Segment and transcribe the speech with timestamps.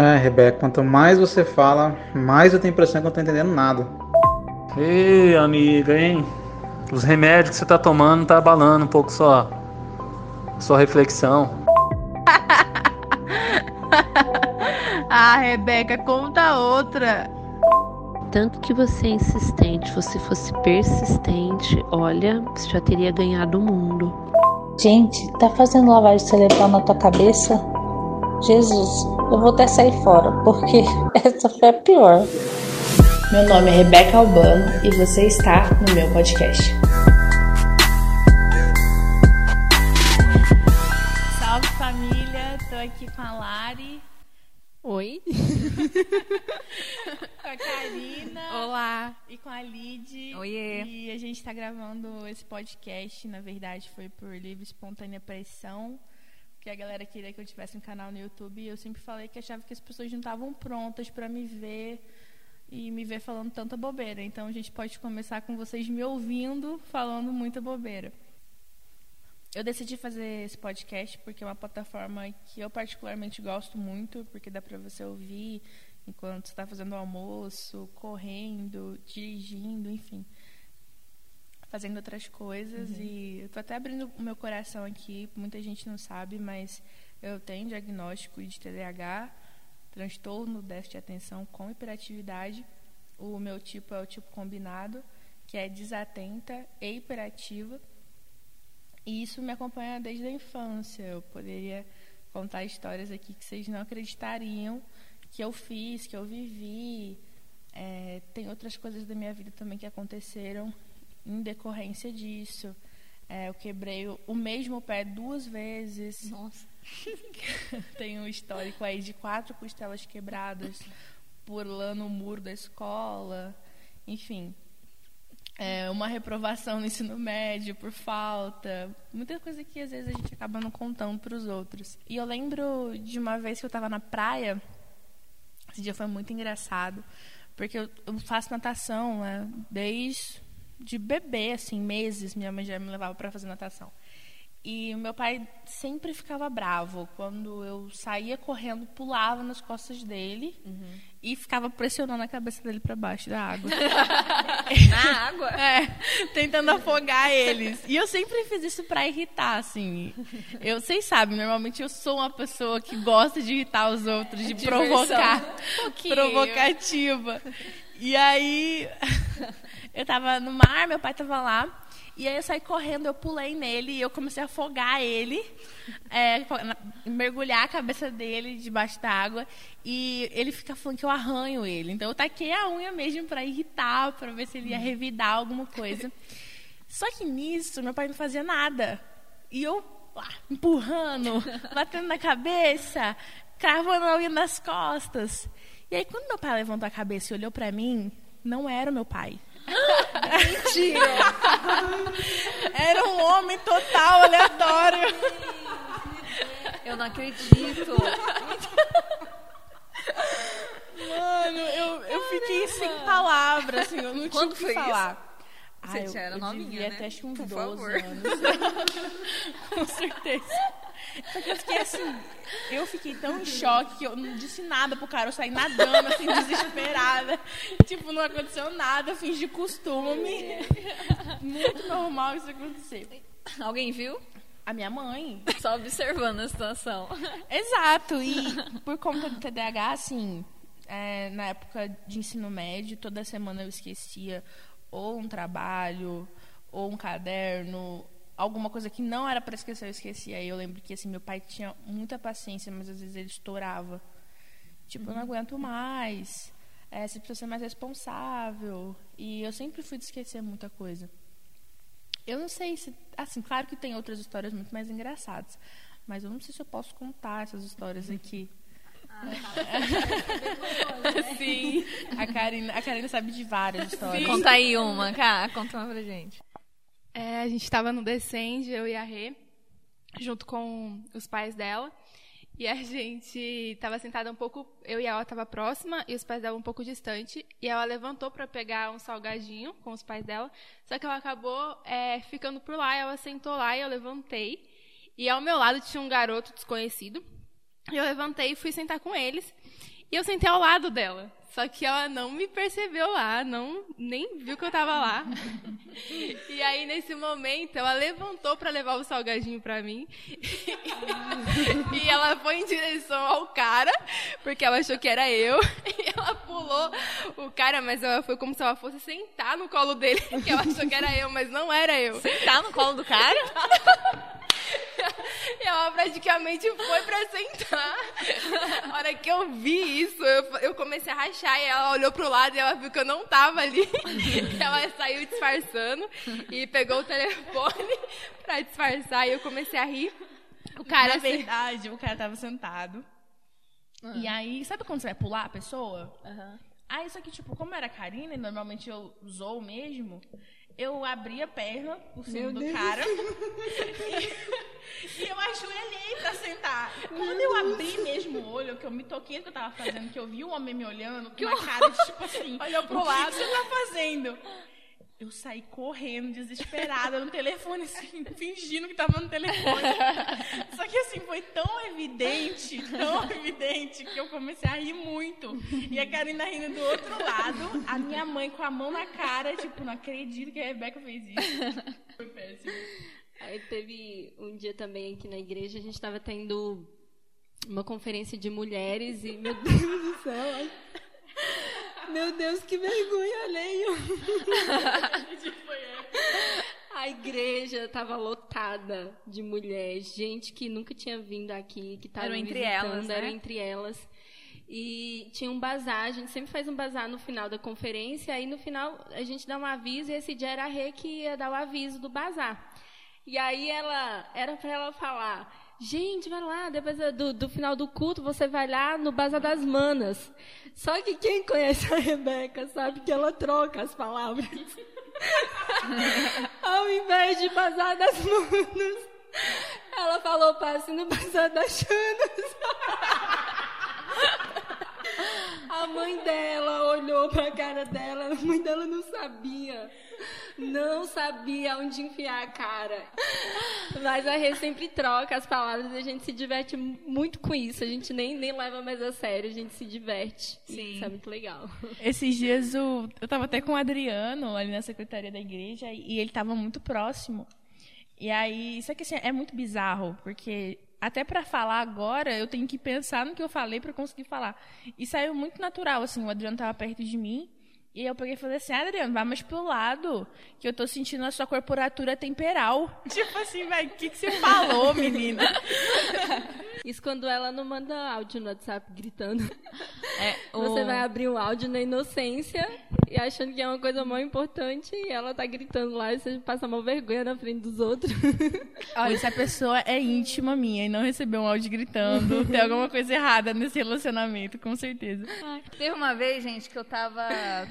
[0.00, 3.20] É, Rebeca, quanto mais você fala, mais eu tenho a impressão que eu não tô
[3.20, 3.86] entendendo nada.
[4.78, 6.24] Ei, amiga, hein?
[6.90, 9.50] Os remédios que você tá tomando tá abalando um pouco sua,
[10.58, 11.50] sua reflexão.
[15.10, 17.30] ah, Rebeca, conta outra.
[18.32, 23.60] Tanto que você é insistente, se você fosse persistente, olha, você já teria ganhado o
[23.60, 24.10] mundo.
[24.80, 27.62] Gente, tá fazendo lavagem cerebral na tua cabeça?
[28.46, 30.82] Jesus, eu vou até sair fora, porque
[31.22, 32.26] essa foi a pior.
[33.30, 36.62] Meu nome é Rebeca Albano e você está no meu podcast.
[41.38, 44.00] Salve família, tô aqui com a Lari.
[44.82, 45.20] Oi.
[47.50, 48.64] com a Karina.
[48.64, 49.16] Olá.
[49.28, 50.36] E com a Lid.
[50.36, 50.84] Oiê.
[50.84, 55.98] E a gente está gravando esse podcast, na verdade, foi por livre espontânea pressão.
[56.54, 59.26] Porque a galera queria que eu tivesse um canal no YouTube e eu sempre falei
[59.26, 62.04] que achava que as pessoas não estavam prontas para me ver
[62.70, 64.22] e me ver falando tanta bobeira.
[64.22, 68.12] Então a gente pode começar com vocês me ouvindo falando muita bobeira.
[69.52, 74.48] Eu decidi fazer esse podcast porque é uma plataforma que eu particularmente gosto muito, porque
[74.48, 75.60] dá para você ouvir
[76.06, 80.24] enquanto está fazendo o almoço, correndo, dirigindo, enfim,
[81.68, 82.90] fazendo outras coisas.
[82.90, 83.02] Uhum.
[83.02, 86.82] E eu tô até abrindo o meu coração aqui, muita gente não sabe, mas
[87.22, 89.34] eu tenho diagnóstico de TDAH,
[89.90, 92.64] transtorno déficit de atenção com hiperatividade.
[93.18, 95.04] O meu tipo é o tipo combinado,
[95.46, 97.80] que é desatenta e hiperativa.
[99.04, 101.02] E isso me acompanha desde a infância.
[101.02, 101.86] Eu poderia
[102.32, 104.82] contar histórias aqui que vocês não acreditariam
[105.30, 107.18] que eu fiz, que eu vivi.
[107.72, 110.72] É, tem outras coisas da minha vida também que aconteceram
[111.24, 112.74] em decorrência disso.
[113.28, 116.30] É, eu quebrei o, o, mesmo pé duas vezes.
[116.30, 116.66] Nossa.
[117.96, 120.80] Tenho um histórico aí de quatro costelas quebradas,
[121.44, 123.54] pulando o muro da escola.
[124.04, 124.52] Enfim,
[125.60, 130.32] é, uma reprovação no ensino médio por falta, muita coisa que às vezes a gente
[130.32, 131.98] acaba não contando para os outros.
[132.08, 134.60] E eu lembro de uma vez que eu estava na praia,
[135.72, 137.04] esse dia foi muito engraçado,
[137.56, 140.42] porque eu, eu faço natação né, desde
[140.78, 143.92] de bebê, assim, meses, minha mãe já me levava para fazer natação.
[144.62, 151.00] E meu pai sempre ficava bravo quando eu saía correndo, pulava nas costas dele uhum.
[151.22, 153.70] e ficava pressionando a cabeça dele para baixo da água.
[154.90, 155.50] Na água?
[155.60, 155.86] É,
[156.34, 157.82] tentando afogar eles.
[157.86, 160.14] E eu sempre fiz isso para irritar, assim.
[160.60, 164.54] Eu, vocês sabem, normalmente eu sou uma pessoa que gosta de irritar os outros, de
[164.54, 164.86] Diversão.
[164.86, 165.56] provocar,
[165.86, 167.42] um provocativa.
[167.98, 168.88] E aí
[169.94, 171.86] eu tava no mar, meu pai tava lá.
[172.16, 175.44] E aí eu saí correndo, eu pulei nele e eu comecei a afogar ele,
[176.10, 176.44] é,
[177.06, 179.46] mergulhar a cabeça dele debaixo da água.
[179.84, 181.92] E ele fica falando que eu arranho ele.
[181.92, 185.66] Então eu taquei a unha mesmo para irritar, para ver se ele ia revidar alguma
[185.66, 186.12] coisa.
[186.88, 189.00] Só que nisso, meu pai não fazia nada.
[189.50, 189.82] E eu
[190.14, 191.42] lá, empurrando,
[191.74, 193.16] batendo na cabeça,
[193.58, 195.48] cravando a unha nas costas.
[195.90, 198.12] E aí, quando meu pai levantou a cabeça e olhou para mim,
[198.44, 199.38] não era o meu pai.
[200.38, 201.00] Mentira!
[202.74, 205.14] Era um homem total aleatório.
[206.84, 207.96] Eu não acredito.
[211.08, 215.12] Mano, eu, eu fiquei sem palavras, assim, eu não Quando tinha o que falar.
[215.12, 215.30] Isso?
[215.92, 216.94] Você ah, já era eu novinha, devia né?
[216.94, 217.90] até acho uns Por 12 favor.
[217.90, 218.40] anos.
[219.70, 220.44] Com certeza.
[221.32, 222.16] Só que eu fiquei assim,
[222.70, 226.08] eu fiquei tão em choque que eu não disse nada pro cara, eu saí nadando,
[226.08, 227.38] assim, desesperada.
[227.86, 230.66] Tipo, não aconteceu nada, fingi costume.
[231.40, 233.22] Muito normal isso acontecer.
[233.60, 234.20] Alguém viu?
[234.64, 235.42] A minha mãe.
[235.60, 237.08] Só observando a situação.
[237.48, 240.44] Exato, e por conta do TDAH, assim,
[240.86, 244.44] é, na época de ensino médio, toda semana eu esquecia
[244.90, 246.28] ou um trabalho,
[246.72, 248.04] ou um caderno,
[248.40, 250.38] alguma coisa que não era para esquecer, eu esquecia.
[250.38, 254.00] Aí eu lembro que assim, meu pai tinha muita paciência, mas às vezes ele estourava.
[254.88, 256.52] Tipo, eu não aguento mais.
[256.90, 258.96] É, você precisa ser mais responsável.
[259.16, 261.10] E eu sempre fui de esquecer muita coisa.
[262.26, 262.94] Eu não sei se.
[263.16, 265.58] Assim, claro que tem outras histórias muito mais engraçadas.
[266.06, 268.50] Mas eu não sei se eu posso contar essas histórias aqui.
[271.36, 271.84] Sim.
[272.16, 274.26] A Karina, a Karina sabe de várias histórias.
[274.26, 275.48] Conta aí uma, cá.
[275.50, 276.40] Conta uma pra gente.
[277.12, 279.34] É, a gente estava no Descende, eu e a Rê,
[280.20, 281.90] junto com os pais dela.
[282.56, 286.42] E a gente estava sentada um pouco, eu e ela estava próxima e os pais
[286.42, 287.44] dela um pouco distante.
[287.60, 290.50] E ela levantou para pegar um salgadinho com os pais dela.
[290.84, 294.62] Só que ela acabou é, ficando por lá, ela sentou lá e eu levantei.
[295.18, 297.24] E ao meu lado tinha um garoto desconhecido.
[297.92, 299.52] Eu levantei e fui sentar com eles.
[300.10, 301.30] E eu sentei ao lado dela.
[301.54, 305.24] Só que ela não me percebeu lá, não nem viu que eu tava lá.
[306.48, 310.06] E aí nesse momento ela levantou para levar o salgadinho para mim.
[311.92, 313.92] E ela foi em direção ao cara,
[314.44, 315.58] porque ela achou que era eu.
[315.98, 316.92] E ela pulou
[317.36, 320.62] o cara, mas ela foi como se ela fosse sentar no colo dele, que ela
[320.62, 322.20] achou que era eu, mas não era eu.
[322.20, 324.39] Sentar no colo do cara?
[325.62, 327.96] E ela praticamente foi pra sentar.
[328.90, 332.28] A hora que eu vi isso, eu, eu comecei a rachar e ela olhou pro
[332.28, 333.82] lado e ela viu que eu não tava ali.
[334.60, 336.08] Ela saiu disfarçando
[336.50, 337.98] e pegou o telefone
[338.44, 340.12] pra disfarçar e eu comecei a rir.
[340.78, 343.04] O cara Na fez- verdade, o cara tava sentado.
[344.14, 346.12] E aí, sabe quando você vai pular a pessoa?
[346.88, 350.20] Aí, só que, tipo, como era a Karina, e normalmente eu zoo mesmo,
[350.80, 353.04] eu abri a perna por cima do cara.
[354.08, 356.90] e, e eu ajoelhei pra sentar.
[357.06, 360.10] Quando eu abri mesmo o olho, que eu me toquei do que eu tava fazendo,
[360.10, 363.04] que eu vi um homem me olhando com uma cara de tipo assim, olhou pro
[363.04, 364.38] lado, o que você tá fazendo?
[365.20, 369.82] Eu saí correndo, desesperada, no telefone, assim, fingindo que tava no telefone.
[370.74, 375.52] Só que assim, foi tão evidente, tão evidente, que eu comecei a rir muito.
[375.90, 379.54] E a Karina rindo do outro lado, a minha mãe com a mão na cara,
[379.56, 382.16] tipo, não acredito que a Rebeca fez isso.
[382.16, 382.72] Foi péssimo.
[383.40, 386.88] Aí teve um dia também aqui na igreja, a gente estava tendo
[387.68, 390.68] uma conferência de mulheres e, meu Deus do céu,
[392.08, 393.86] meu Deus, que vergonha alheia.
[396.94, 402.36] A igreja estava lotada de mulheres, gente que nunca tinha vindo aqui, que estava Eram
[402.36, 403.16] entre visitando, elas, né?
[403.16, 404.08] eram entre elas.
[404.68, 408.46] E tinha um bazar, a gente sempre faz um bazar no final da conferência, aí
[408.46, 411.36] no final a gente dá um aviso, e esse dia era a Rê que ia
[411.36, 412.72] dar o aviso do bazar.
[413.26, 417.88] E aí ela, era para ela falar, gente, vai lá, depois do, do final do
[417.88, 420.30] culto, você vai lá no Bazar das Manas.
[420.74, 424.46] Só que quem conhece a Rebeca sabe que ela troca as palavras.
[426.62, 429.08] Ao invés de Bazar das Manas,
[429.96, 432.56] ela falou, passe no Bazar das Chanas.
[435.68, 439.88] A mãe dela olhou pra cara dela, a mãe dela não sabia.
[440.60, 443.04] Não sabia onde enfiar a cara.
[444.02, 447.82] Mas a Rê sempre troca as palavras e a gente se diverte muito com isso.
[447.82, 450.58] A gente nem, nem leva mais a sério, a gente se diverte.
[450.66, 450.94] Sim.
[450.94, 451.68] Isso é muito legal.
[452.00, 456.18] Esses dias o, eu tava até com o Adriano ali na secretaria da igreja e
[456.18, 457.46] ele tava muito próximo.
[458.18, 462.66] E aí, só que assim, é muito bizarro, porque até pra falar agora, eu tenho
[462.66, 464.60] que pensar no que eu falei pra conseguir falar.
[464.98, 467.48] E saiu muito natural, assim, o Adriano tava perto de mim.
[467.92, 470.24] E eu peguei e falei assim, Adriano, vai mais pro lado,
[470.60, 472.88] que eu tô sentindo a sua corporatura temperal.
[473.10, 475.42] Tipo assim, velho, o que, que você falou, menina?
[476.84, 479.42] Isso quando ela não manda áudio no WhatsApp gritando.
[480.18, 482.66] É, o- Você vai abrir um áudio na inocência
[483.10, 486.38] e achando que é uma coisa mó importante e ela tá gritando lá e você
[486.38, 488.12] passa mal vergonha na frente dos outros.
[488.96, 492.88] Olha, se a pessoa é íntima minha e não recebeu um áudio gritando, tem alguma
[492.88, 495.26] coisa errada nesse relacionamento, com certeza.
[495.76, 497.26] Teve uma vez, gente, que eu tava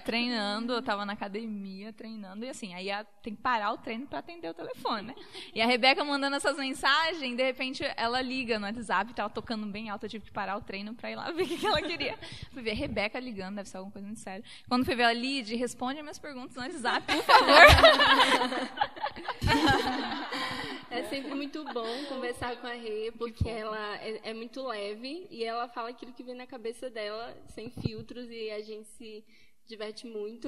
[0.05, 4.05] treinando, eu tava na academia treinando, e assim, aí a- tem que parar o treino
[4.07, 5.15] pra atender o telefone, né?
[5.53, 9.89] E a Rebeca mandando essas mensagens, de repente ela liga no WhatsApp, tava tocando bem
[9.89, 11.81] alto, eu tive que parar o treino pra ir lá ver o que, que ela
[11.81, 12.17] queria.
[12.51, 14.43] Fui ver a Rebeca ligando, deve ser alguma coisa muito séria.
[14.67, 17.65] Quando fui ver a Lid, responde minhas perguntas no WhatsApp, por favor.
[20.91, 25.43] É sempre muito bom conversar com a Rê, porque ela é, é muito leve e
[25.43, 29.23] ela fala aquilo que vem na cabeça dela, sem filtros, e a gente se
[29.67, 30.47] diverte muito.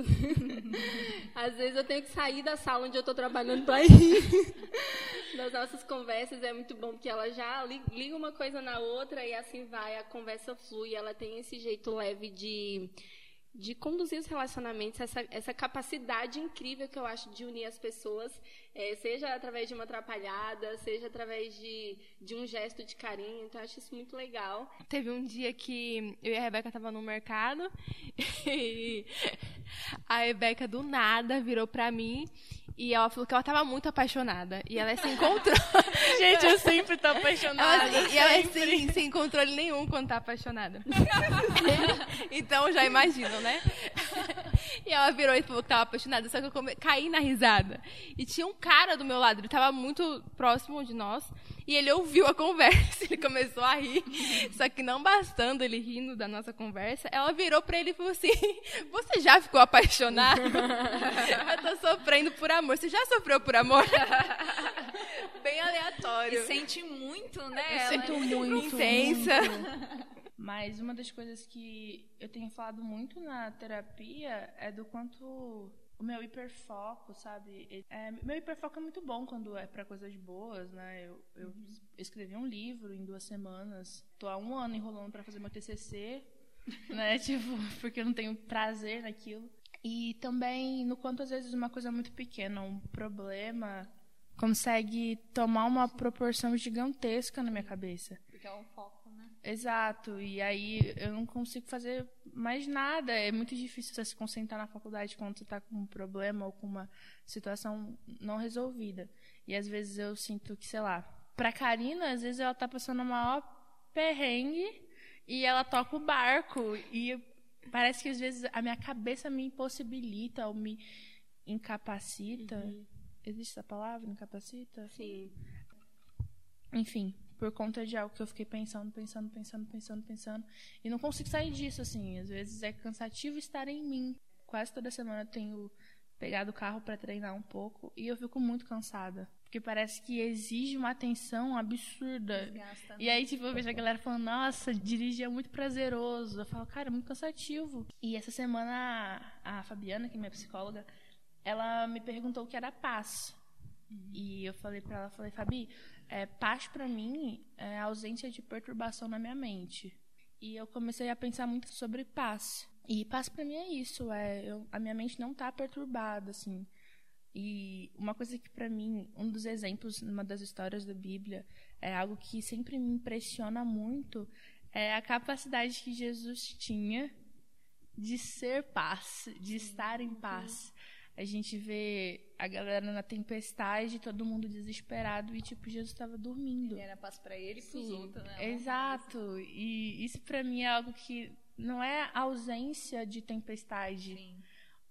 [1.36, 4.24] Às vezes eu tenho que sair da sala onde eu estou trabalhando para ir.
[5.38, 9.24] Nas nossas conversas é muito bom, porque ela já li- liga uma coisa na outra
[9.26, 12.90] e assim vai, a conversa flui, ela tem esse jeito leve de
[13.53, 18.31] de conduzir os relacionamentos, essa, essa capacidade incrível que eu acho de unir as pessoas,
[18.74, 23.46] eh, seja através de uma atrapalhada, seja através de, de um gesto de carinho.
[23.46, 24.74] Então, eu acho isso muito legal.
[24.88, 27.70] Teve um dia que eu e a Rebeca tava no mercado
[28.48, 29.05] e
[30.08, 32.25] a Rebeca do nada virou pra mim
[32.78, 35.56] e ela falou que ela tava muito apaixonada e ela se encontrou.
[36.18, 37.86] Gente, eu sempre tô apaixonada.
[37.86, 40.82] Ela, e ela é sem, sem controle nenhum quando tá apaixonada.
[42.32, 43.62] então já imagino, né?
[44.86, 47.80] E ela virou e falou que tava apaixonada, só que eu come- caí na risada.
[48.18, 51.24] E tinha um cara do meu lado, ele tava muito próximo de nós,
[51.68, 54.03] e ele ouviu a conversa, ele começou a rir.
[54.56, 58.12] Só que não bastando ele rindo da nossa conversa, ela virou pra ele e falou
[58.12, 58.32] assim:
[58.91, 60.41] Você já ficou apaixonado?
[60.41, 62.77] eu tô sofrendo por amor.
[62.77, 63.86] Você já sofreu por amor?
[65.44, 66.39] bem aleatório.
[66.44, 67.63] E sente muito, né?
[67.72, 69.41] Eu Ela sinto é muito, intensa.
[69.41, 70.12] muito.
[70.41, 76.03] Mas uma das coisas que eu tenho falado muito na terapia é do quanto o
[76.03, 77.86] meu hiperfoco, sabe?
[77.88, 81.05] É, meu hiperfoco é muito bom quando é para coisas boas, né?
[81.05, 81.53] Eu, eu
[81.95, 84.03] escrevi um livro em duas semanas.
[84.17, 86.25] Tô há um ano enrolando para fazer meu TCC,
[86.89, 87.19] né?
[87.19, 87.45] tipo,
[87.79, 89.48] porque eu não tenho prazer naquilo.
[89.83, 93.88] E também no quanto às vezes uma coisa muito pequena, um problema,
[94.36, 98.17] consegue tomar uma proporção gigantesca na minha cabeça.
[98.27, 99.00] Porque é um foco?
[99.43, 100.19] Exato.
[100.19, 103.12] E aí eu não consigo fazer mais nada.
[103.12, 106.51] É muito difícil você se concentrar na faculdade quando você está com um problema ou
[106.51, 106.89] com uma
[107.25, 109.10] situação não resolvida.
[109.48, 111.01] E às vezes eu sinto que, sei lá,
[111.36, 113.41] pra Karina, às vezes ela tá passando o maior
[113.93, 114.88] perrengue
[115.27, 116.75] e ela toca o barco.
[116.91, 117.19] E
[117.71, 120.77] parece que às vezes a minha cabeça me impossibilita ou me
[121.48, 122.57] incapacita.
[122.57, 122.86] Uhum.
[123.25, 124.10] Existe essa palavra?
[124.10, 124.88] Incapacita?
[124.89, 125.31] Sim.
[126.74, 130.45] Enfim, por conta de algo que eu fiquei pensando, pensando, pensando, pensando, pensando.
[130.83, 132.19] E não consigo sair disso, assim.
[132.19, 134.15] Às vezes é cansativo estar em mim.
[134.45, 135.71] Quase toda semana eu tenho
[136.19, 139.27] pegado o carro para treinar um pouco e eu fico muito cansada.
[139.41, 142.45] Porque parece que exige uma atenção absurda.
[142.45, 146.41] Desgasta, E aí, tipo, eu vejo a galera falando, nossa, dirigir é muito prazeroso.
[146.41, 147.88] Eu falo, cara, é muito cansativo.
[148.03, 150.86] E essa semana a, Fabiana, que é minha psicóloga,
[151.43, 153.36] ela me perguntou o que era paz.
[154.13, 155.67] E eu falei pra ela, falei, Fabi,
[156.12, 159.98] é, paz pra mim é a ausência de perturbação na minha mente.
[160.41, 162.68] E eu comecei a pensar muito sobre paz.
[162.88, 166.68] E paz pra mim é isso, é eu- a minha mente não tá perturbada, assim.
[167.34, 171.46] E uma coisa que pra mim, um dos exemplos numa das histórias da Bíblia,
[171.82, 174.27] é algo que sempre me impressiona muito,
[174.74, 177.10] é a capacidade que Jesus tinha
[177.98, 180.74] de ser paz, de estar em paz.
[181.22, 186.74] A gente vê a galera na tempestade, todo mundo desesperado e tipo Jesus estava dormindo.
[186.74, 187.94] Ele era paz pra ele e pros Sim.
[187.94, 188.50] outros, né?
[188.50, 189.40] Exato.
[189.40, 194.42] E isso pra mim é algo que não é ausência de tempestade, Sim.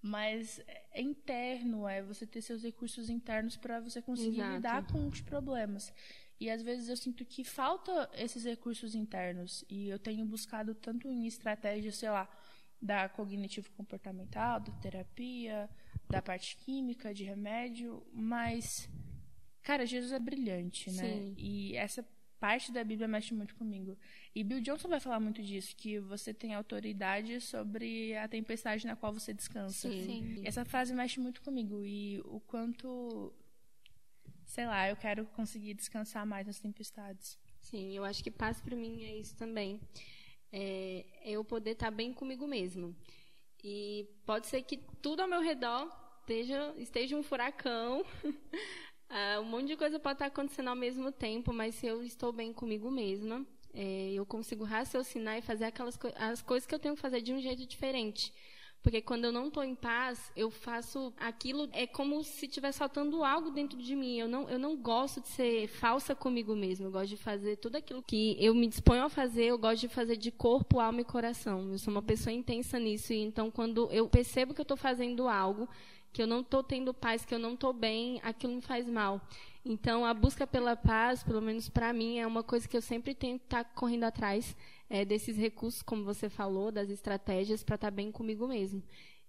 [0.01, 0.61] mas
[0.93, 4.55] é interno, é você ter seus recursos internos para você conseguir Exato.
[4.55, 5.93] lidar com os problemas.
[6.39, 11.09] E às vezes eu sinto que falta esses recursos internos e eu tenho buscado tanto
[11.09, 12.31] em estratégias, sei lá,
[12.81, 15.69] da cognitivo comportamental, da terapia,
[16.09, 18.89] da parte química, de remédio, mas
[19.63, 21.05] cara, Jesus é brilhante, né?
[21.05, 21.35] Sim.
[21.37, 22.05] E essa
[22.39, 23.99] parte da Bíblia mexe muito comigo.
[24.35, 28.97] E Bill Johnson vai falar muito disso, que você tem autoridade sobre a tempestade na
[28.97, 29.91] qual você descansa.
[29.91, 30.41] Sim.
[30.45, 33.33] Essa frase mexe muito comigo e o quanto
[34.47, 37.39] sei lá, eu quero conseguir descansar mais nas tempestades.
[37.61, 39.81] Sim, eu acho que paz pra mim é isso também.
[40.53, 42.97] É eu poder estar bem comigo mesmo.
[43.63, 45.89] E pode ser que tudo ao meu redor
[46.21, 48.05] esteja, esteja um furacão.
[49.13, 52.33] Ah, um monte de coisa pode estar acontecendo ao mesmo tempo, mas se eu estou
[52.33, 56.79] bem comigo mesma, é, eu consigo raciocinar e fazer aquelas co as coisas que eu
[56.79, 58.33] tenho que fazer de um jeito diferente.
[58.83, 63.23] Porque quando eu não estou em paz, eu faço aquilo, é como se estivesse faltando
[63.23, 64.19] algo dentro de mim.
[64.19, 66.87] Eu não, eu não gosto de ser falsa comigo mesma.
[66.87, 69.89] Eu gosto de fazer tudo aquilo que eu me disponho a fazer, eu gosto de
[69.89, 71.71] fazer de corpo, alma e coração.
[71.71, 73.13] Eu sou uma pessoa intensa nisso.
[73.13, 75.69] E então, quando eu percebo que eu estou fazendo algo,
[76.11, 79.21] que eu não estou tendo paz, que eu não estou bem, aquilo me faz mal.
[79.63, 83.15] Então, a busca pela paz, pelo menos para mim, é uma coisa que eu sempre
[83.15, 84.57] tento estar correndo atrás
[84.91, 88.83] é, desses recursos, como você falou, das estratégias para estar bem comigo mesmo.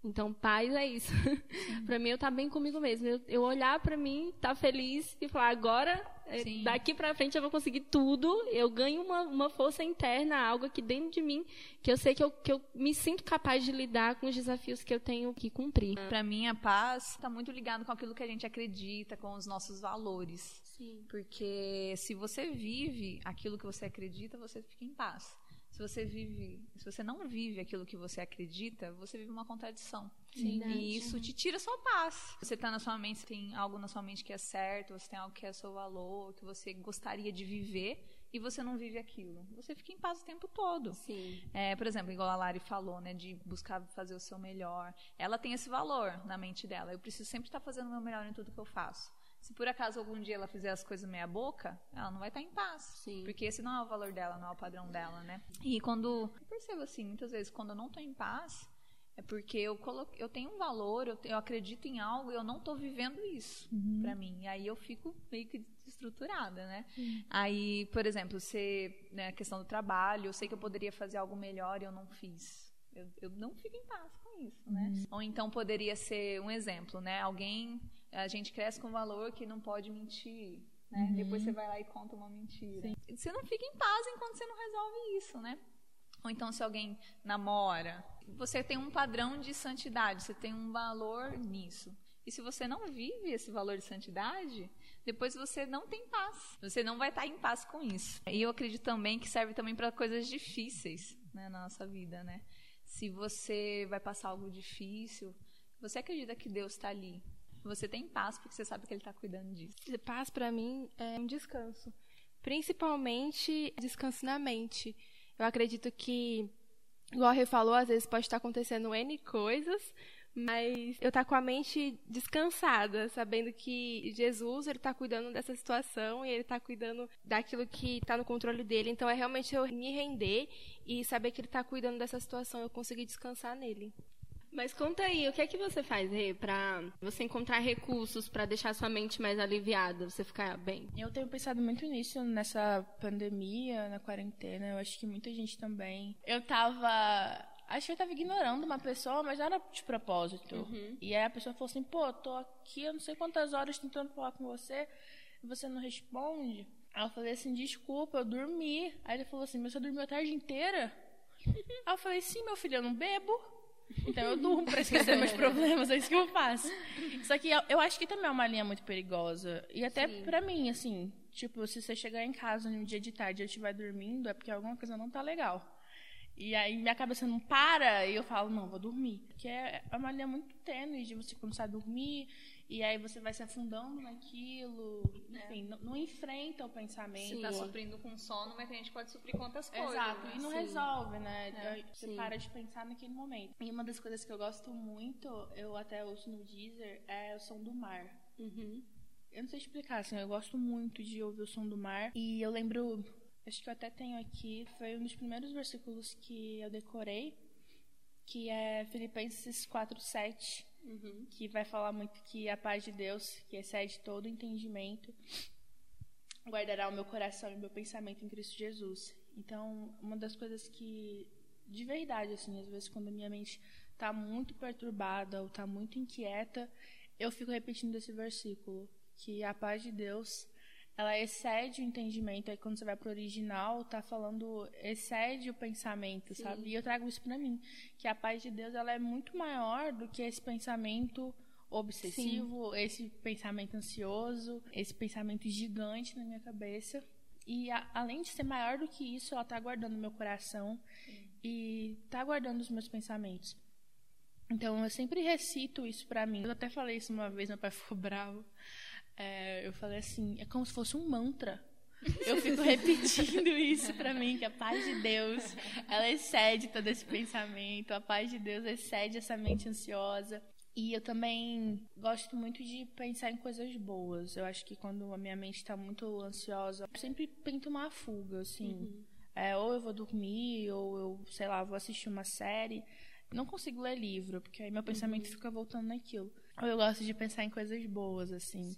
[0.03, 1.11] Então, paz é isso.
[1.85, 3.07] para mim, eu estar bem comigo mesmo.
[3.07, 6.63] Eu, eu olhar para mim, estar feliz e falar, agora, é, Sim.
[6.63, 8.27] daqui para frente eu vou conseguir tudo.
[8.49, 11.45] Eu ganho uma, uma força interna, algo aqui dentro de mim,
[11.83, 14.83] que eu sei que eu, que eu me sinto capaz de lidar com os desafios
[14.83, 15.95] que eu tenho que cumprir.
[16.09, 19.45] Pra mim, a paz tá muito ligado com aquilo que a gente acredita, com os
[19.45, 20.59] nossos valores.
[20.63, 21.05] Sim.
[21.07, 25.39] Porque se você vive aquilo que você acredita, você fica em paz.
[25.81, 30.11] Se você vive, se você não vive aquilo que você acredita, você vive uma contradição.
[30.35, 32.37] E isso te tira a sua paz.
[32.39, 35.09] Você tá na sua mente, você tem algo na sua mente que é certo, você
[35.09, 38.99] tem algo que é seu valor, que você gostaria de viver e você não vive
[38.99, 39.43] aquilo.
[39.55, 40.93] Você fica em paz o tempo todo.
[40.93, 41.41] Sim.
[41.51, 44.93] É, por exemplo, igual a Lari falou, né, de buscar fazer o seu melhor.
[45.17, 46.91] Ela tem esse valor na mente dela.
[46.91, 49.11] Eu preciso sempre estar fazendo o meu melhor em tudo que eu faço.
[49.41, 52.41] Se por acaso algum dia ela fizer as coisas meia boca, ela não vai estar
[52.41, 52.83] em paz.
[53.03, 53.23] Sim.
[53.23, 55.41] Porque esse não é o valor dela, não é o padrão dela, né?
[55.63, 56.31] E quando.
[56.39, 58.69] Eu percebo assim, muitas vezes, quando eu não estou em paz,
[59.17, 60.07] é porque eu, colo...
[60.17, 63.69] eu tenho um valor, eu, eu acredito em algo e eu não estou vivendo isso
[64.01, 64.41] pra mim.
[64.41, 66.85] E aí eu fico meio que desestruturada, né?
[67.29, 71.17] Aí, por exemplo, se né, a questão do trabalho, eu sei que eu poderia fazer
[71.17, 72.71] algo melhor e eu não fiz.
[72.93, 74.91] Eu, eu não fico em paz com isso, né?
[75.11, 77.21] Ou então poderia ser um exemplo, né?
[77.21, 77.81] Alguém,
[78.11, 80.61] a gente cresce com um valor que não pode mentir.
[80.89, 80.99] Né?
[81.09, 81.15] Uhum.
[81.15, 82.89] Depois você vai lá e conta uma mentira.
[83.09, 85.57] Você não fica em paz enquanto você não resolve isso, né?
[86.23, 88.03] Ou então se alguém namora,
[88.37, 91.95] você tem um padrão de santidade, você tem um valor nisso.
[92.25, 94.69] E se você não vive esse valor de santidade,
[95.03, 96.57] depois você não tem paz.
[96.61, 98.21] Você não vai estar em paz com isso.
[98.27, 102.43] E eu acredito também que serve também para coisas difíceis né, na nossa vida, né?
[102.85, 105.35] Se você vai passar algo difícil,
[105.79, 107.23] você acredita que Deus está ali.
[107.63, 109.75] Você tem paz porque você sabe que Ele está cuidando disso.
[110.03, 111.93] Paz para mim é um descanso,
[112.41, 114.95] principalmente descanso na mente.
[115.37, 116.49] Eu acredito que,
[117.13, 119.93] igual a falou, às vezes pode estar acontecendo N coisas,
[120.33, 126.25] mas eu estar com a mente descansada, sabendo que Jesus ele está cuidando dessa situação
[126.25, 128.89] e ele está cuidando daquilo que está no controle dele.
[128.89, 130.47] Então é realmente eu me render
[130.85, 133.93] e saber que ele está cuidando dessa situação, eu conseguir descansar nele.
[134.51, 138.45] Mas conta aí, o que é que você faz, Rê, pra você encontrar recursos pra
[138.45, 140.89] deixar sua mente mais aliviada, você ficar bem?
[140.97, 144.67] Eu tenho pensado muito nisso nessa pandemia, na quarentena.
[144.71, 146.17] Eu acho que muita gente também.
[146.25, 146.89] Eu tava.
[147.69, 150.55] Acho que eu tava ignorando uma pessoa, mas não era de propósito.
[150.55, 150.97] Uhum.
[150.99, 154.09] E aí a pessoa falou assim: pô, tô aqui, eu não sei quantas horas tentando
[154.13, 154.85] falar com você,
[155.41, 156.67] e você não responde.
[156.93, 158.93] Aí eu falei assim: desculpa, eu dormi.
[159.05, 160.91] Aí ele falou assim: mas você dormiu a tarde inteira?
[161.85, 163.60] Aí eu falei: sim, meu filho, eu não bebo.
[164.07, 166.71] Então eu durmo pra esquecer meus problemas, é isso que eu faço.
[167.23, 169.65] Só que eu, eu acho que também é uma linha muito perigosa.
[169.73, 173.41] E até pra mim, assim, tipo, se você chegar em casa num dia de tarde
[173.41, 175.65] e eu estiver dormindo, é porque alguma coisa não tá legal.
[176.37, 179.19] E aí minha cabeça não para e eu falo, não, vou dormir.
[179.27, 182.27] Porque é é uma linha muito tênue de você começar a dormir
[182.71, 185.03] e aí você vai se afundando naquilo.
[185.29, 187.41] Enfim, não, não enfrenta o pensamento.
[187.41, 189.91] Tá suprindo com sono, mas a gente pode suprir com outras coisas.
[189.91, 190.33] Exato, né?
[190.37, 190.55] e não Sim.
[190.55, 191.49] resolve, né?
[191.49, 192.15] É, Você sim.
[192.15, 193.53] para de pensar naquele momento.
[193.59, 197.41] E uma das coisas que eu gosto muito, eu até ouço no Deezer, é o
[197.41, 198.05] som do mar.
[198.39, 198.81] Uhum.
[199.33, 202.13] Eu não sei explicar, assim, eu gosto muito de ouvir o som do mar.
[202.15, 203.03] E eu lembro,
[203.45, 207.37] acho que eu até tenho aqui, foi um dos primeiros versículos que eu decorei,
[208.25, 211.25] que é Filipenses 4:7, Uhum.
[211.29, 215.13] que vai falar muito que a paz de Deus, que excede todo entendimento,
[216.47, 219.15] guardará o meu coração e meu pensamento em Cristo Jesus.
[219.37, 221.27] Então, uma das coisas que
[221.71, 223.59] de verdade, assim, às vezes quando a minha mente
[223.97, 226.69] tá muito perturbada ou tá muito inquieta,
[227.19, 230.47] eu fico repetindo esse versículo, que a paz de Deus,
[230.97, 232.51] ela excede o entendimento.
[232.51, 236.43] Aí quando você vai pro original, tá falando excede o pensamento, Sim.
[236.43, 236.69] sabe?
[236.69, 237.59] E eu trago isso pra mim,
[237.97, 241.33] que a paz de Deus, ela é muito maior do que esse pensamento
[241.69, 247.03] obsessivo, esse pensamento ansioso, esse pensamento gigante na minha cabeça.
[247.47, 250.79] E a- além de ser maior do que isso, ela tá guardando meu coração
[251.43, 253.55] e tá guardando os meus pensamentos.
[254.49, 256.43] Então eu sempre recito isso pra mim.
[256.43, 258.45] Eu até falei isso uma vez, meu pai ficou bravo.
[259.17, 261.63] É, eu falei assim, é como se fosse um mantra.
[262.25, 265.55] Eu fico repetindo isso pra mim, que a paz de Deus,
[265.87, 270.41] ela excede todo esse pensamento, a paz de Deus excede essa mente ansiosa.
[270.75, 274.37] E eu também gosto muito de pensar em coisas boas.
[274.37, 278.39] Eu acho que quando a minha mente está muito ansiosa, eu sempre tento uma fuga,
[278.39, 279.05] assim.
[279.35, 282.83] É, ou eu vou dormir, ou eu, sei lá, vou assistir uma série.
[283.33, 286.31] Não consigo ler livro, porque aí meu pensamento fica voltando naquilo.
[286.61, 288.75] Ou eu gosto de pensar em coisas boas, assim.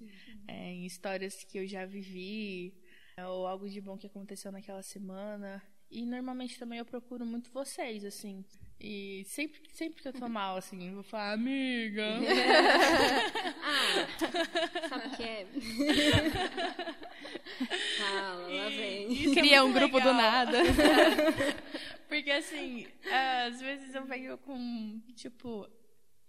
[0.47, 2.73] É, em histórias que eu já vivi,
[3.17, 5.61] é, ou algo de bom que aconteceu naquela semana.
[5.89, 8.45] E normalmente também eu procuro muito vocês, assim.
[8.85, 12.03] E sempre, sempre que eu tô mal, assim, eu vou falar, amiga.
[13.63, 15.47] ah, sabe o que é?
[17.97, 19.31] Fala, lá vem.
[19.31, 20.21] É Cria um muito grupo do legal.
[20.21, 20.57] nada.
[22.09, 22.85] Porque assim,
[23.47, 25.65] às vezes eu venho com, tipo,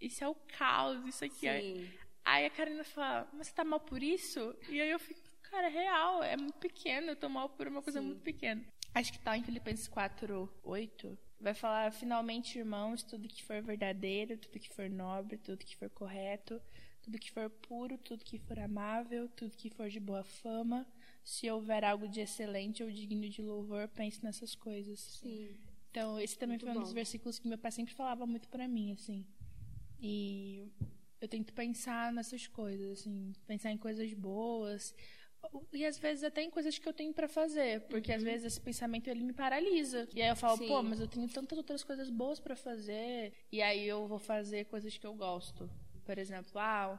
[0.00, 1.60] isso é o caos, isso aqui é.
[1.60, 1.90] Sim.
[2.24, 4.54] Aí a Karina fala, mas você tá mal por isso?
[4.68, 7.82] E aí eu fico, cara, é real, é muito pequeno, eu tô mal por uma
[7.82, 8.06] coisa Sim.
[8.06, 8.64] muito pequena.
[8.94, 11.18] Acho que tá em Filipenses 4, 8.
[11.44, 15.90] Vai falar, finalmente, irmãos, tudo que for verdadeiro, tudo que for nobre, tudo que for
[15.90, 16.58] correto,
[17.02, 20.86] tudo que for puro, tudo que for amável, tudo que for de boa fama,
[21.22, 24.98] se houver algo de excelente ou digno de louvor, pense nessas coisas.
[24.98, 25.54] Sim.
[25.90, 26.94] Então, esse também Muito foi um dos bom.
[26.94, 29.26] versículos que meu pai sempre falava muito pra mim, assim.
[30.00, 30.66] E
[31.20, 34.94] eu tento pensar nessas coisas, assim, pensar em coisas boas.
[35.72, 38.60] E às vezes até em coisas que eu tenho pra fazer, porque às vezes esse
[38.60, 40.08] pensamento ele me paralisa.
[40.14, 40.68] E aí eu falo, Sim.
[40.68, 43.32] pô, mas eu tenho tantas outras coisas boas pra fazer.
[43.50, 45.68] E aí eu vou fazer coisas que eu gosto.
[46.04, 46.98] Por exemplo, ah,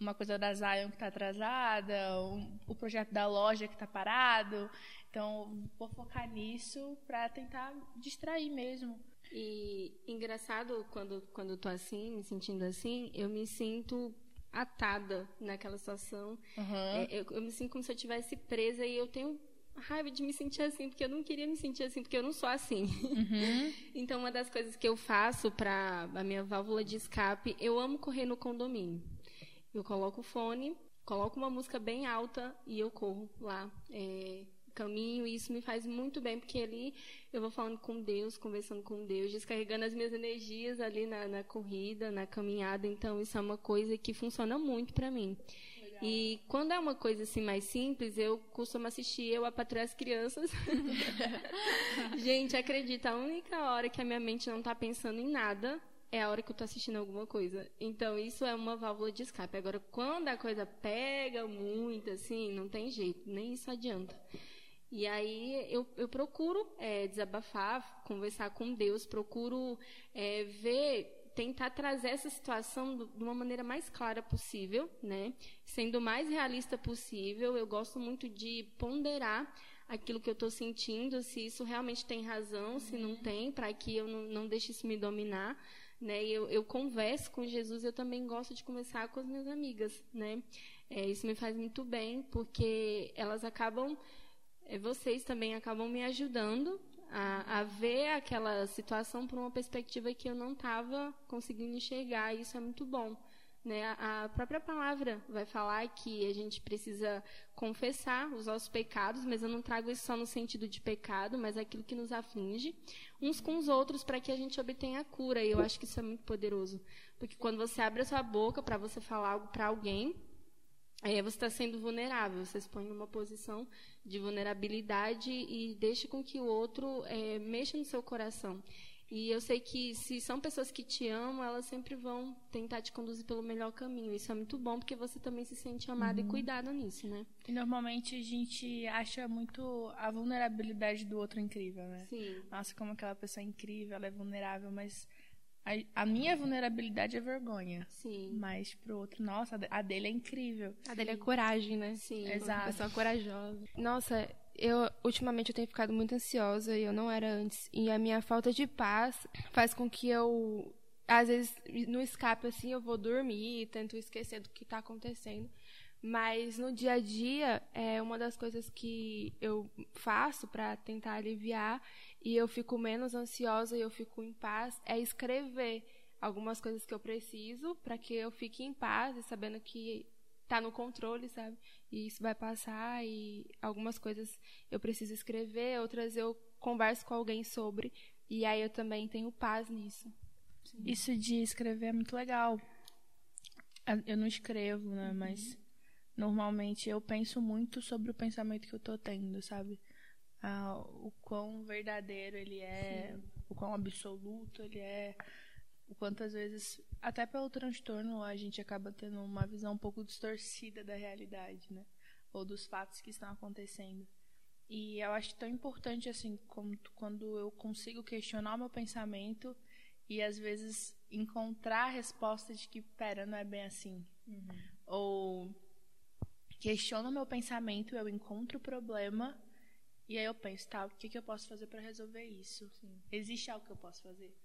[0.00, 4.70] uma coisa da Zion que tá atrasada, um- o projeto da loja que tá parado.
[5.10, 8.98] Então, vou focar nisso pra tentar distrair mesmo.
[9.32, 14.14] E engraçado quando quando eu tô assim, me sentindo assim, eu me sinto
[14.54, 16.38] atada naquela situação.
[16.56, 16.74] Uhum.
[16.74, 19.38] É, eu, eu me sinto como se eu estivesse presa e eu tenho
[19.76, 22.32] raiva de me sentir assim, porque eu não queria me sentir assim, porque eu não
[22.32, 22.84] sou assim.
[22.84, 23.72] Uhum.
[23.94, 27.98] então, uma das coisas que eu faço para a minha válvula de escape, eu amo
[27.98, 29.02] correr no condomínio.
[29.72, 33.70] Eu coloco o fone, coloco uma música bem alta e eu corro lá.
[33.90, 36.92] É, caminho e isso me faz muito bem porque ali
[37.32, 41.44] eu vou falando com Deus, conversando com Deus, descarregando as minhas energias ali na, na
[41.44, 42.86] corrida, na caminhada.
[42.86, 45.36] Então isso é uma coisa que funciona muito para mim.
[46.02, 49.94] E quando é uma coisa assim mais simples, eu costumo assistir eu a Patrulha as
[49.94, 50.50] Crianças.
[52.18, 56.22] Gente, acredita, a única hora que a minha mente não está pensando em nada é
[56.22, 57.68] a hora que eu estou assistindo alguma coisa.
[57.80, 59.56] Então, isso é uma válvula de escape.
[59.56, 64.14] Agora, quando a coisa pega muito, assim, não tem jeito, nem isso adianta.
[64.96, 69.76] E aí eu, eu procuro é, desabafar, conversar com Deus, procuro
[70.14, 75.32] é, ver tentar trazer essa situação de uma maneira mais clara possível, né?
[75.64, 77.56] Sendo o mais realista possível.
[77.56, 79.52] Eu gosto muito de ponderar
[79.88, 83.96] aquilo que eu estou sentindo, se isso realmente tem razão, se não tem, para que
[83.96, 85.60] eu não, não deixe isso me dominar.
[86.00, 86.24] Né?
[86.24, 90.40] Eu, eu converso com Jesus, eu também gosto de conversar com as minhas amigas, né?
[90.88, 93.96] É, isso me faz muito bem, porque elas acabam,
[94.80, 100.34] vocês também acabam me ajudando a, a ver aquela situação por uma perspectiva que eu
[100.34, 102.34] não estava conseguindo enxergar.
[102.34, 103.16] E isso é muito bom.
[103.64, 103.96] Né?
[103.98, 107.24] A própria palavra vai falar que a gente precisa
[107.54, 111.56] confessar os nossos pecados, mas eu não trago isso só no sentido de pecado, mas
[111.56, 112.74] aquilo que nos aflige,
[113.22, 115.42] uns com os outros, para que a gente obtenha a cura.
[115.42, 116.78] E eu acho que isso é muito poderoso.
[117.18, 120.14] Porque quando você abre a sua boca para você falar algo para alguém,
[121.04, 123.68] é, você está sendo vulnerável, você se põe numa posição
[124.04, 128.62] de vulnerabilidade e deixa com que o outro é, mexa no seu coração.
[129.10, 132.90] E eu sei que se são pessoas que te amam, elas sempre vão tentar te
[132.90, 134.14] conduzir pelo melhor caminho.
[134.14, 136.26] Isso é muito bom porque você também se sente amada uhum.
[136.26, 137.26] e cuidada nisso, né?
[137.46, 142.06] E normalmente a gente acha muito a vulnerabilidade do outro incrível, né?
[142.08, 142.42] Sim.
[142.50, 145.06] Nossa, como aquela pessoa é incrível, ela é vulnerável, mas
[145.64, 147.86] a, a, minha vulnerabilidade é vergonha.
[147.88, 148.30] Sim.
[148.34, 150.74] Mas pro outro, nossa, a dele é incrível.
[150.88, 151.96] A dele é coragem, né?
[151.96, 152.30] Sim.
[152.30, 152.60] Exato.
[152.60, 153.64] Uma pessoa corajosa.
[153.76, 157.68] Nossa, eu ultimamente eu tenho ficado muito ansiosa e eu não era antes.
[157.72, 160.74] E a minha falta de paz faz com que eu
[161.06, 161.54] às vezes
[161.86, 165.50] no escape assim eu vou dormir e tento esquecer do que está acontecendo.
[166.06, 171.80] Mas no dia a dia é uma das coisas que eu faço para tentar aliviar
[172.24, 175.84] e eu fico menos ansiosa e eu fico em paz é escrever
[176.20, 180.06] algumas coisas que eu preciso para que eu fique em paz e sabendo que
[180.48, 181.58] tá no controle, sabe?
[181.92, 187.44] E isso vai passar e algumas coisas eu preciso escrever, outras eu converso com alguém
[187.44, 187.92] sobre
[188.28, 190.10] e aí eu também tenho paz nisso.
[190.64, 190.82] Sim.
[190.86, 192.58] Isso de escrever é muito legal.
[194.06, 195.18] Eu não escrevo, né, uhum.
[195.18, 195.58] mas
[196.16, 199.78] normalmente eu penso muito sobre o pensamento que eu tô tendo, sabe?
[200.46, 203.22] Ah, o quão verdadeiro ele é, Sim.
[203.48, 205.16] o quão absoluto ele é,
[205.88, 210.84] o quantas vezes, até pelo transtorno, a gente acaba tendo uma visão um pouco distorcida
[210.84, 211.86] da realidade, né?
[212.30, 214.06] Ou dos fatos que estão acontecendo.
[214.68, 219.56] E eu acho tão importante, assim, como, quando eu consigo questionar o meu pensamento
[220.10, 224.06] e às vezes encontrar a resposta de que, pera, não é bem assim.
[224.26, 224.46] Uhum.
[224.86, 225.54] Ou
[226.60, 229.38] questiono o meu pensamento, eu encontro o problema
[230.08, 232.68] e aí eu penso, tá, o que, que eu posso fazer para resolver isso?
[232.70, 233.02] Sim.
[233.10, 234.36] Existe algo que eu posso fazer?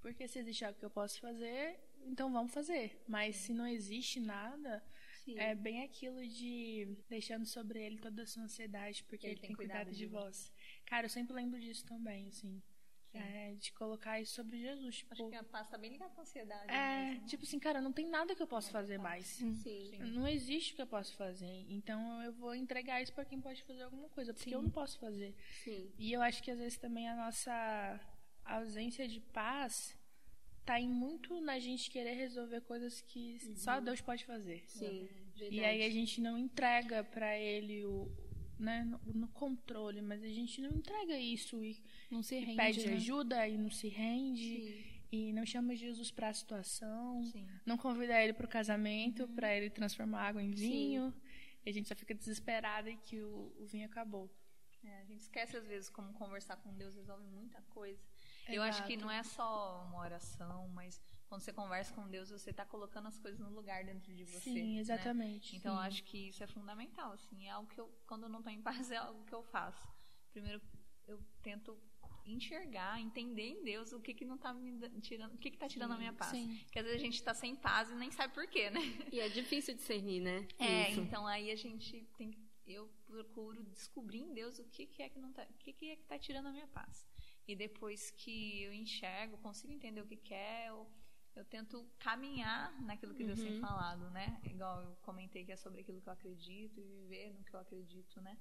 [0.00, 3.02] Porque se existe algo que eu posso fazer, então vamos fazer.
[3.08, 4.84] Mas se não existe nada,
[5.24, 5.38] Sim.
[5.38, 9.54] é bem aquilo de deixando sobre ele toda a sua ansiedade, porque ele, ele tem
[9.54, 10.52] cuidado, cuidado de, de vós.
[10.84, 12.62] Cara, eu sempre lembro disso também, assim.
[13.18, 14.96] É, de colocar isso sobre Jesus.
[14.96, 16.70] Tipo, Acho que a paz tá bem ligada com a ansiedade.
[16.70, 17.26] É, mesmo.
[17.26, 19.26] tipo assim, cara, não tem nada que eu possa fazer mais.
[19.26, 19.54] Sim.
[19.54, 19.98] Sim.
[20.12, 21.66] Não existe o que eu possa fazer.
[21.68, 24.56] Então eu vou entregar isso para quem pode fazer alguma coisa, porque Sim.
[24.56, 25.34] eu não posso fazer.
[25.64, 25.90] Sim.
[25.98, 28.00] E eu acho que às vezes também a nossa
[28.44, 29.96] ausência de paz
[30.66, 33.56] tá em muito na gente querer resolver coisas que uhum.
[33.56, 34.64] só Deus pode fazer.
[34.66, 35.08] Sim.
[35.38, 38.10] E aí a gente não entrega para ele o,
[38.58, 42.86] né, no, no, controle, mas a gente não entrega isso e não se rende, pede
[42.86, 42.94] né?
[42.94, 45.00] ajuda e não se rende Sim.
[45.12, 47.46] e não chama Jesus para a situação, Sim.
[47.64, 49.34] não convida ele para o casamento uhum.
[49.34, 51.10] para ele transformar água em vinho.
[51.12, 51.20] Sim.
[51.64, 54.30] E a gente só fica desesperada e que o, o vinho acabou.
[54.84, 58.00] É, a gente esquece às vezes como conversar com Deus resolve muita coisa.
[58.42, 58.52] Exato.
[58.52, 62.50] Eu acho que não é só uma oração, mas quando você conversa com Deus, você
[62.50, 64.40] está colocando as coisas no lugar dentro de você.
[64.40, 64.80] Sim, né?
[64.80, 65.52] exatamente.
[65.52, 65.58] Né?
[65.58, 65.86] Então, sim.
[65.86, 67.12] acho que isso é fundamental.
[67.12, 69.42] Assim, é algo que eu, quando eu não estou em paz, é algo que eu
[69.42, 69.88] faço.
[70.30, 70.62] Primeiro,
[71.06, 71.76] eu tento
[72.24, 75.68] enxergar, entender em Deus o que que não tá me tirando, o que que tá
[75.68, 76.30] tirando a minha paz.
[76.30, 76.58] sim.
[76.64, 78.80] Porque às vezes a gente tá sem paz e nem sabe por quê, né?
[79.12, 80.46] E é difícil discernir, né?
[80.58, 81.00] É, Isso.
[81.00, 85.08] então aí a gente tem que- eu procuro descobrir em Deus o que, que é
[85.08, 87.06] que não tá, o que, que é que tá tirando a minha paz.
[87.46, 90.90] E depois que eu enxergo, consigo entender o que, que é, eu,
[91.36, 93.60] eu tento caminhar naquilo que Deus tem Uhum.
[93.60, 94.40] falado, né?
[94.44, 97.60] Igual eu comentei que é sobre aquilo que eu acredito e viver no que eu
[97.60, 98.36] acredito, né?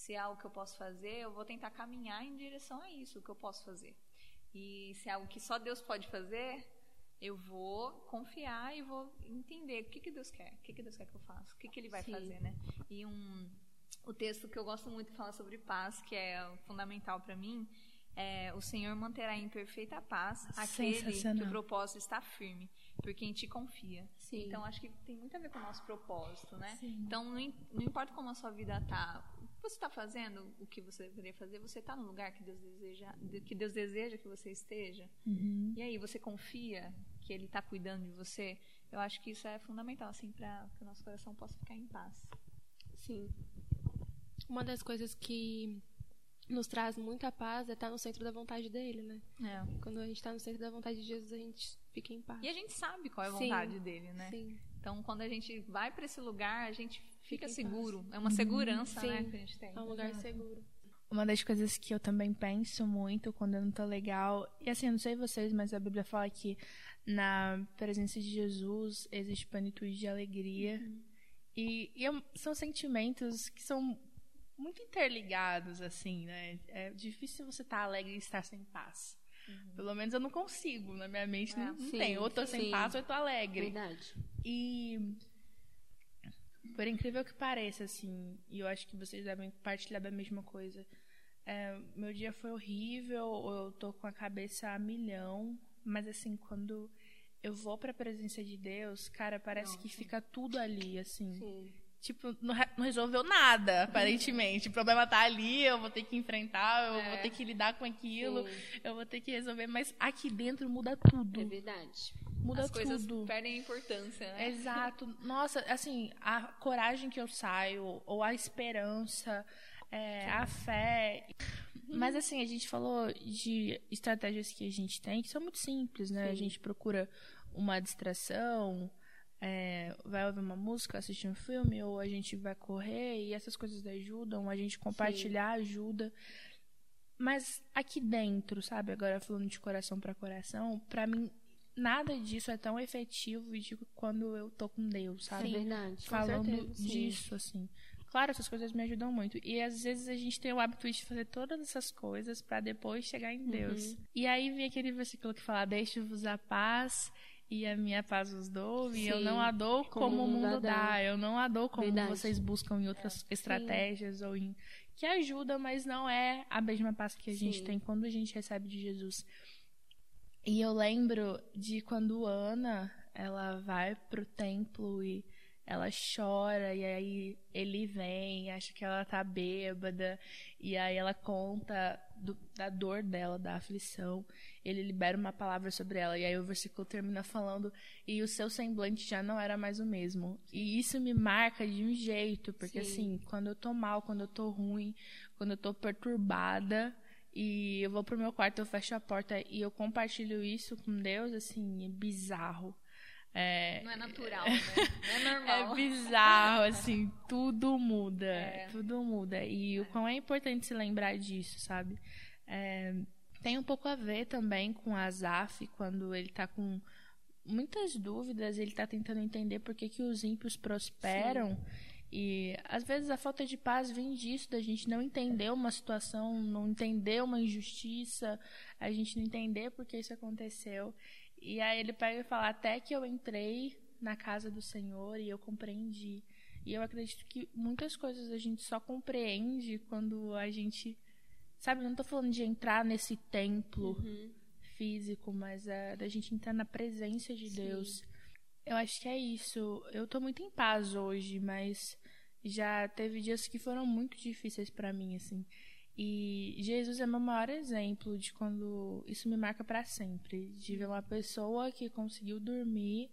[0.00, 3.18] Se é algo que eu posso fazer, eu vou tentar caminhar em direção a isso,
[3.18, 3.94] o que eu posso fazer.
[4.54, 6.66] E se é algo que só Deus pode fazer,
[7.20, 10.96] eu vou confiar e vou entender o que, que Deus quer, o que, que Deus
[10.96, 12.12] quer que eu faça, o que, que Ele vai Sim.
[12.12, 12.54] fazer, né?
[12.88, 13.50] E um,
[14.04, 17.68] o texto que eu gosto muito de falar sobre paz, que é fundamental para mim,
[18.16, 22.70] é o Senhor manterá em perfeita paz aquele que o propósito está firme,
[23.02, 24.08] por quem te confia.
[24.16, 24.46] Sim.
[24.46, 26.74] Então acho que tem muito a ver com o nosso propósito, né?
[26.76, 27.04] Sim.
[27.06, 29.22] Então não, não importa como a sua vida tá,
[29.60, 33.12] você está fazendo o que você deveria fazer, você está no lugar que Deus deseja,
[33.20, 35.08] de- que Deus deseja que você esteja.
[35.26, 35.72] Uhum.
[35.76, 38.58] E aí você confia que Ele está cuidando de você.
[38.90, 41.86] Eu acho que isso é fundamental assim para que o nosso coração possa ficar em
[41.86, 42.26] paz.
[42.96, 43.28] Sim.
[44.48, 45.80] Uma das coisas que
[46.48, 49.20] nos traz muita paz é estar no centro da vontade dele, né?
[49.80, 52.42] Quando a gente está no centro da vontade de Jesus, a gente fica em paz.
[52.42, 53.44] E a gente sabe qual é a Sim.
[53.44, 54.28] vontade dele, né?
[54.30, 54.58] Sim.
[54.80, 58.04] Então, quando a gente vai para esse lugar, a gente fica, seguro.
[58.12, 59.06] É uma segurança, Sim.
[59.08, 59.72] né, que a gente tem.
[59.74, 60.62] É um lugar seguro.
[61.10, 64.86] Uma das coisas que eu também penso muito quando eu não tô legal, e assim,
[64.86, 66.56] eu não sei vocês, mas a Bíblia fala que
[67.04, 70.80] na presença de Jesus existe plenitude de alegria.
[71.56, 73.98] E, e é- são sentimentos que são
[74.56, 76.60] muito interligados, assim, né?
[76.68, 79.18] É difícil você estar alegre e estar sem paz.
[79.74, 82.18] Pelo menos eu não consigo, na minha mente não, não Sim, tem.
[82.18, 82.70] Ou tô sem sim.
[82.70, 83.62] paz ou eu tô alegre.
[83.62, 84.14] Verdade.
[84.44, 84.98] E
[86.76, 90.86] por incrível que pareça, assim, e eu acho que vocês devem partilhar da mesma coisa.
[91.46, 96.90] é, meu dia foi horrível, eu tô com a cabeça a milhão, mas assim, quando
[97.42, 101.32] eu vou pra presença de Deus, cara, parece que fica tudo ali, assim.
[101.34, 101.72] Sim.
[102.00, 104.68] Tipo, não, re- não resolveu nada, aparentemente.
[104.68, 107.84] O problema tá ali, eu vou ter que enfrentar, eu vou ter que lidar com
[107.84, 108.80] aquilo, Sim.
[108.82, 111.40] eu vou ter que resolver, mas aqui dentro muda tudo.
[111.40, 112.14] É verdade.
[112.42, 113.26] Muda As coisas tudo.
[113.26, 114.48] perdem a importância, né?
[114.48, 115.06] Exato.
[115.22, 119.44] Nossa, assim, a coragem que eu saio, ou a esperança,
[119.92, 121.26] é, a fé.
[121.86, 126.10] Mas assim, a gente falou de estratégias que a gente tem que são muito simples,
[126.10, 126.30] né?
[126.30, 127.10] A gente procura
[127.52, 128.90] uma distração,
[129.40, 133.56] é, vai ouvir uma música, assistir um filme, ou a gente vai correr e essas
[133.56, 136.12] coisas ajudam, a gente compartilhar ajuda.
[137.16, 141.30] Mas aqui dentro, sabe, agora falando de coração para coração, pra mim
[141.76, 145.52] nada disso é tão efetivo de quando eu tô com Deus, sabe?
[145.52, 146.08] verdade.
[146.08, 146.88] Falando certeza, sim.
[146.88, 147.68] disso, assim.
[148.06, 149.38] Claro, essas coisas me ajudam muito.
[149.42, 153.04] E às vezes a gente tem o hábito de fazer todas essas coisas pra depois
[153.04, 153.96] chegar em Deus.
[154.14, 157.10] E aí vem aquele versículo que fala: Deixe-vos a paz
[157.50, 158.94] e a minha paz os dou.
[158.94, 160.88] E eu Sim, não a dou como, o mundo dá.
[160.90, 161.02] dá.
[161.02, 162.10] Eu não a dou como Verdade.
[162.10, 164.54] vocês buscam em outras estratégias ou em.
[164.94, 167.64] Que ajuda, mas não é a mesma paz que a gente Sim.
[167.64, 169.26] tem quando a gente recebe de Jesus.
[170.46, 175.24] E eu lembro de quando Ana, ela vai pro templo e
[175.70, 180.18] ela chora e aí ele vem, acha que ela tá bêbada
[180.58, 184.24] e aí ela conta do- da dor dela, da aflição.
[184.64, 187.72] Ele libera uma palavra sobre ela e aí o versículo termina falando
[188.06, 190.40] e o seu semblante já não era mais o mesmo.
[190.52, 193.14] E isso me marca de um jeito, porque Sim.
[193.14, 194.94] assim, quando eu tô mal, quando eu tô ruim,
[195.36, 196.94] quando eu tô perturbada,
[197.32, 200.96] e eu vou pro meu quarto, eu fecho a porta e eu compartilho isso com
[200.96, 202.74] Deus, assim, é bizarro.
[203.32, 204.60] É, Não é natural, né?
[204.76, 205.72] Não é normal.
[205.72, 208.26] é bizarro, assim, tudo muda.
[208.26, 208.66] É.
[208.70, 209.44] Tudo muda.
[209.44, 211.98] E o quão é importante se lembrar disso, sabe?
[212.46, 212.94] É,
[213.42, 216.80] tem um pouco a ver também com Azaf, quando ele tá com
[217.46, 221.56] muitas dúvidas, ele tá tentando entender por que, que os ímpios prosperam.
[222.12, 226.42] E às vezes a falta de paz vem disso, da gente não entender uma situação,
[226.42, 228.38] não entender uma injustiça,
[228.80, 230.92] a gente não entender por que isso aconteceu.
[231.40, 235.28] E aí ele pega e fala: Até que eu entrei na casa do Senhor e
[235.28, 236.22] eu compreendi.
[236.64, 240.96] E eu acredito que muitas coisas a gente só compreende quando a gente.
[241.58, 243.94] Sabe, não tô falando de entrar nesse templo
[244.76, 248.02] físico, mas é da gente entrar na presença de Deus.
[248.64, 249.84] Eu acho que é isso.
[249.92, 251.98] Eu tô muito em paz hoje, mas
[252.42, 255.44] já teve dias que foram muito difíceis pra mim, assim.
[256.02, 260.86] E Jesus é meu maior exemplo de quando isso me marca pra sempre, de ver
[260.86, 263.10] uma pessoa que conseguiu dormir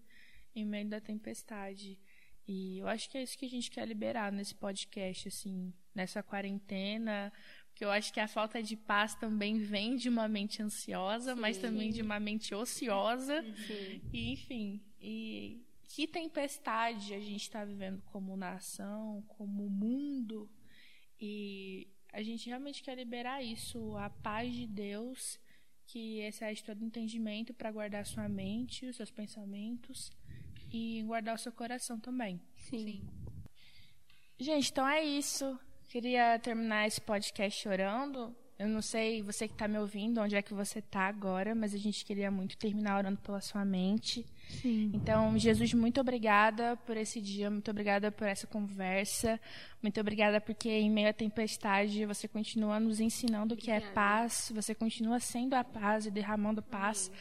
[0.56, 2.00] em meio da tempestade.
[2.48, 6.24] E eu acho que é isso que a gente quer liberar nesse podcast, assim, nessa
[6.24, 7.34] quarentena,
[7.76, 11.42] que eu acho que a falta de paz também vem de uma mente ansiosa, Sim.
[11.42, 13.44] mas também de uma mente ociosa.
[13.68, 14.02] Sim.
[14.14, 20.50] E, enfim, e que tempestade a gente está vivendo como nação, como mundo.
[21.20, 25.40] E a gente realmente quer liberar isso, a paz de Deus,
[25.86, 30.12] que excede todo entendimento para guardar sua mente, os seus pensamentos
[30.74, 32.42] e guardar o seu coração também.
[32.56, 33.08] Sim.
[34.40, 35.60] Gente, então é isso.
[35.90, 38.36] Queria terminar esse podcast chorando.
[38.58, 41.76] Eu não sei, você que está me ouvindo, onde é que você está agora, mas
[41.76, 44.26] a gente queria muito terminar orando pela sua mente.
[44.48, 44.92] Sim.
[44.94, 49.40] Então, Jesus, muito obrigada por esse dia, muito obrigada por essa conversa,
[49.82, 54.52] muito obrigada porque em meio à tempestade você continua nos ensinando o que é paz,
[54.54, 57.12] você continua sendo a paz e derramando paz.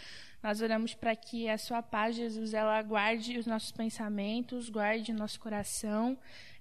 [0.42, 5.14] Nós oramos para que a sua paz, Jesus, ela guarde os nossos pensamentos, guarde o
[5.16, 6.16] nosso coração.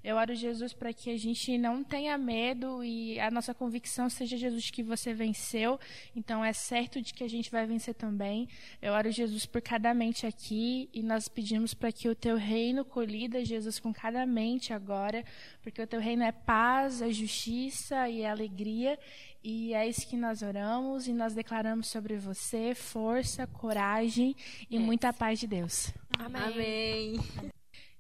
[0.06, 4.38] Eu oro, Jesus, para que a gente não tenha medo e a nossa convicção seja,
[4.38, 5.80] Jesus, que você venceu.
[6.15, 8.48] Então é certo de que a gente vai vencer também.
[8.80, 12.86] Eu oro, Jesus, por cada mente aqui e nós pedimos para que o teu reino
[12.86, 15.26] colida, Jesus, com cada mente agora,
[15.63, 19.00] porque o teu reino é paz, é justiça e é alegria.
[19.44, 24.36] E é isso que nós oramos e nós declaramos sobre você força, coragem
[24.70, 25.91] e muita paz de Deus.
[26.20, 27.18] Amém.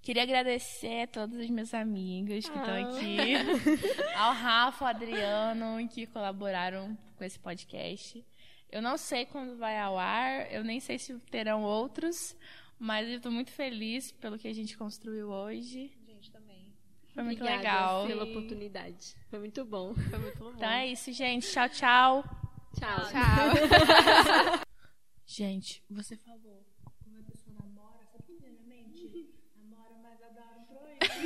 [0.05, 2.79] Queria agradecer a todos os meus amigos que estão Ah.
[2.95, 3.33] aqui,
[4.15, 8.23] ao Rafa, ao Adriano, que colaboraram com esse podcast.
[8.71, 12.35] Eu não sei quando vai ao ar, eu nem sei se terão outros,
[12.77, 15.91] mas eu estou muito feliz pelo que a gente construiu hoje.
[16.05, 16.71] Gente, também.
[17.13, 18.05] Foi muito Obrigada legal.
[18.07, 19.15] pela oportunidade.
[19.29, 19.95] Foi muito bom.
[19.95, 20.53] Foi muito bom.
[20.55, 21.49] Então é isso, gente.
[21.51, 22.23] Tchau, tchau.
[22.77, 22.99] Tchau.
[23.09, 24.65] Tchau.
[25.27, 26.64] Gente, você falou